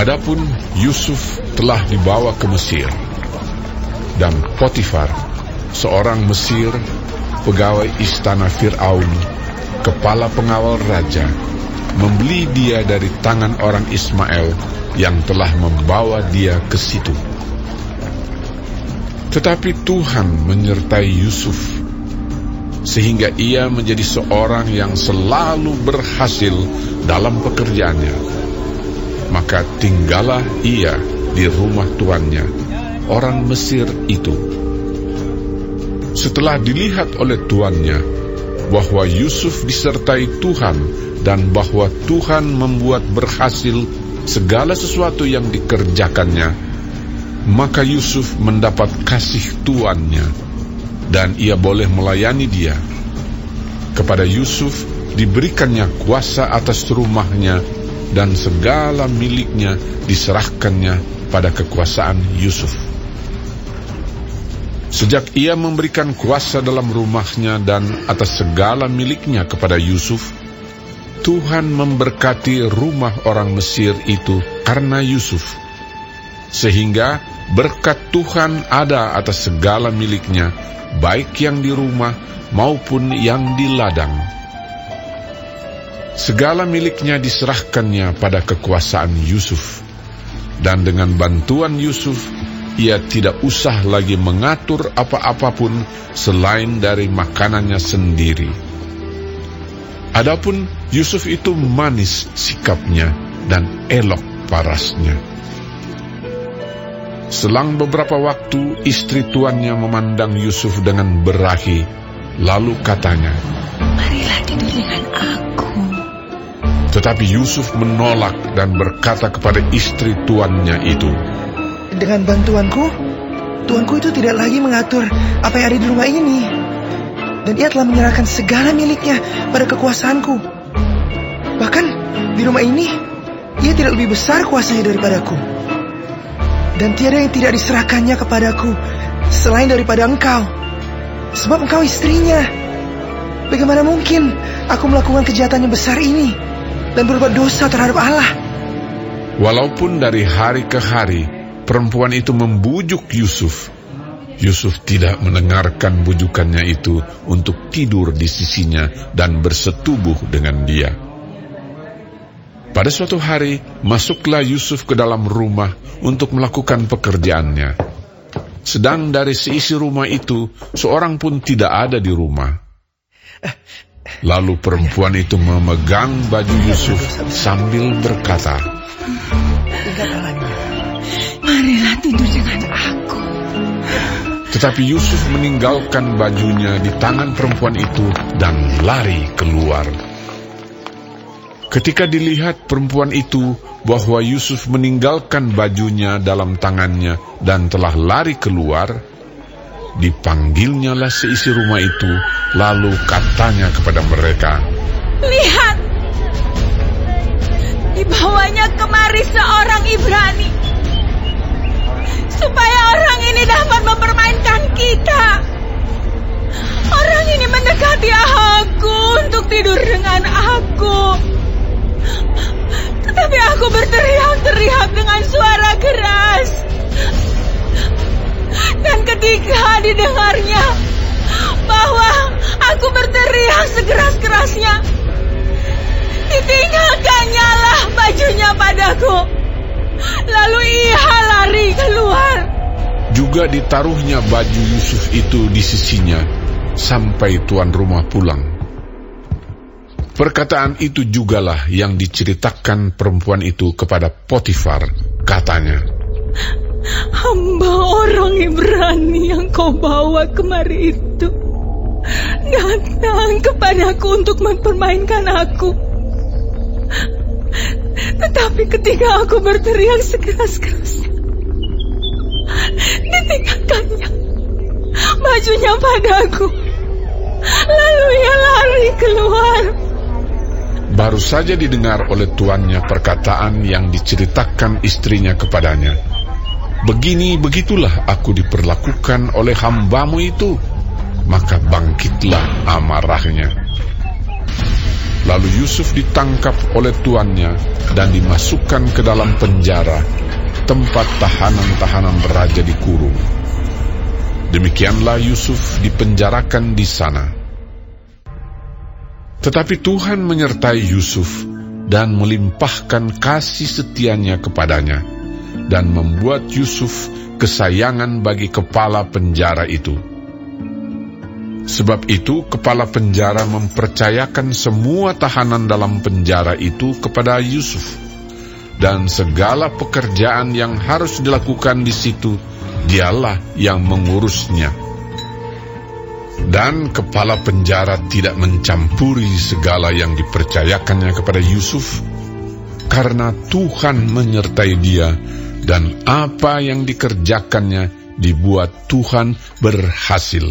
[0.00, 0.40] Adapun
[0.80, 2.88] Yusuf telah dibawa ke Mesir,
[4.16, 5.12] dan Potifar,
[5.76, 6.72] seorang Mesir,
[7.44, 9.04] pegawai istana Fir'aun,
[9.84, 11.28] kepala pengawal raja,
[12.00, 14.56] membeli dia dari tangan orang Ismail
[14.96, 17.12] yang telah membawa dia ke situ.
[19.36, 21.60] Tetapi Tuhan menyertai Yusuf,
[22.88, 26.56] sehingga ia menjadi seorang yang selalu berhasil
[27.04, 28.48] dalam pekerjaannya
[29.30, 30.98] maka tinggallah ia
[31.34, 32.44] di rumah tuannya,
[33.06, 34.34] orang Mesir itu.
[36.14, 37.98] Setelah dilihat oleh tuannya
[38.70, 40.76] bahwa Yusuf disertai Tuhan
[41.22, 43.86] dan bahwa Tuhan membuat berhasil
[44.26, 46.50] segala sesuatu yang dikerjakannya,
[47.50, 50.26] maka Yusuf mendapat kasih tuannya
[51.10, 52.74] dan ia boleh melayani dia.
[53.94, 54.86] Kepada Yusuf
[55.18, 57.58] diberikannya kuasa atas rumahnya
[58.10, 62.74] dan segala miliknya diserahkannya pada kekuasaan Yusuf.
[64.90, 70.34] Sejak ia memberikan kuasa dalam rumahnya dan atas segala miliknya kepada Yusuf,
[71.22, 75.54] Tuhan memberkati rumah orang Mesir itu karena Yusuf,
[76.50, 77.22] sehingga
[77.54, 80.50] berkat Tuhan ada atas segala miliknya,
[80.98, 82.18] baik yang di rumah
[82.50, 84.39] maupun yang di ladang.
[86.18, 89.82] Segala miliknya diserahkannya pada kekuasaan Yusuf.
[90.60, 92.28] Dan dengan bantuan Yusuf,
[92.76, 98.50] ia tidak usah lagi mengatur apa-apapun selain dari makanannya sendiri.
[100.10, 103.14] Adapun Yusuf itu manis sikapnya
[103.46, 105.14] dan elok parasnya.
[107.30, 111.86] Selang beberapa waktu, istri tuannya memandang Yusuf dengan berahi,
[112.42, 113.30] lalu katanya,
[113.78, 115.89] Marilah tidur dengan aku.
[116.90, 121.06] Tetapi Yusuf menolak dan berkata kepada istri tuannya itu,
[121.94, 122.84] Dengan bantuanku,
[123.70, 125.06] tuanku itu tidak lagi mengatur
[125.38, 126.40] apa yang ada di rumah ini.
[127.46, 129.22] Dan ia telah menyerahkan segala miliknya
[129.54, 130.34] pada kekuasaanku.
[131.62, 131.84] Bahkan
[132.34, 132.90] di rumah ini,
[133.62, 135.38] ia tidak lebih besar kuasanya daripadaku.
[136.74, 138.74] Dan tiada yang tidak diserahkannya kepadaku
[139.30, 140.42] selain daripada engkau.
[141.38, 142.42] Sebab engkau istrinya.
[143.46, 144.34] Bagaimana mungkin
[144.66, 146.49] aku melakukan kejahatan yang besar ini?
[146.94, 148.30] Dan berbuat dosa terhadap Allah.
[149.40, 151.24] Walaupun dari hari ke hari
[151.64, 153.72] perempuan itu membujuk Yusuf,
[154.40, 160.92] Yusuf tidak mendengarkan bujukannya itu untuk tidur di sisinya dan bersetubuh dengan dia.
[162.70, 167.76] Pada suatu hari, masuklah Yusuf ke dalam rumah untuk melakukan pekerjaannya.
[168.62, 172.54] Sedang dari seisi rumah itu, seorang pun tidak ada di rumah.
[174.20, 177.00] Lalu perempuan itu memegang baju Yusuf
[177.32, 178.60] sambil berkata,
[181.40, 183.20] Marilah tidur dengan aku.
[184.50, 188.06] Tetapi Yusuf meninggalkan bajunya di tangan perempuan itu
[188.36, 189.86] dan lari keluar.
[191.70, 193.54] Ketika dilihat perempuan itu
[193.86, 198.90] bahwa Yusuf meninggalkan bajunya dalam tangannya dan telah lari keluar,
[199.98, 202.12] Dipanggilnyalah seisi rumah itu,
[202.54, 204.62] lalu katanya kepada mereka,
[205.20, 205.76] Lihat,
[207.98, 210.48] dibawanya kemari seorang Ibrani,
[212.32, 215.24] supaya orang ini dapat mempermainkan kita.
[216.88, 218.10] Orang ini mendekati
[218.48, 218.96] aku
[219.26, 221.00] untuk tidur dengan aku.
[223.04, 226.59] Tetapi aku berteriak-teriak dengan suara keras.
[229.50, 230.62] Ketika didengarnya
[231.66, 232.10] bahwa
[232.70, 234.78] aku berteriak sekeras-kerasnya,
[236.30, 239.16] ditinggalkannya lah bajunya padaku.
[240.30, 241.02] Lalu ia
[241.34, 242.38] lari keluar.
[243.10, 246.22] Juga ditaruhnya baju Yusuf itu di sisinya
[246.78, 248.54] sampai tuan rumah pulang.
[250.14, 254.94] Perkataan itu jugalah yang diceritakan perempuan itu kepada Potifar,
[255.26, 255.82] katanya.
[257.12, 261.28] Hamba orang Ibrani yang kau bawa kemari itu
[262.50, 265.70] datang kepadaku untuk mempermainkan aku.
[268.00, 271.12] Tetapi ketika aku berteriak sekeras-kerasnya,
[273.04, 274.08] ditinggalkannya
[275.20, 276.46] bajunya padaku.
[277.68, 279.62] Lalu ia lari keluar.
[280.90, 286.19] Baru saja didengar oleh tuannya perkataan yang diceritakan istrinya kepadanya.
[286.80, 290.56] Begini begitulah aku diperlakukan oleh hambamu itu.
[291.28, 293.52] Maka bangkitlah amarahnya.
[295.28, 297.52] Lalu Yusuf ditangkap oleh tuannya
[297.92, 300.00] dan dimasukkan ke dalam penjara,
[300.64, 303.14] tempat tahanan-tahanan raja dikurung.
[304.50, 307.24] Demikianlah Yusuf dipenjarakan di sana.
[309.44, 311.44] Tetapi Tuhan menyertai Yusuf
[311.86, 315.19] dan melimpahkan kasih setianya kepadanya,
[315.68, 319.96] dan membuat Yusuf kesayangan bagi kepala penjara itu.
[321.70, 327.94] Sebab itu, kepala penjara mempercayakan semua tahanan dalam penjara itu kepada Yusuf,
[328.80, 332.34] dan segala pekerjaan yang harus dilakukan di situ
[332.90, 334.72] dialah yang mengurusnya.
[336.50, 342.02] Dan kepala penjara tidak mencampuri segala yang dipercayakannya kepada Yusuf,
[342.90, 345.14] karena Tuhan menyertai dia,
[345.64, 349.34] dan apa yang dikerjakannya dibuat Tuhan
[349.64, 350.44] berhasil.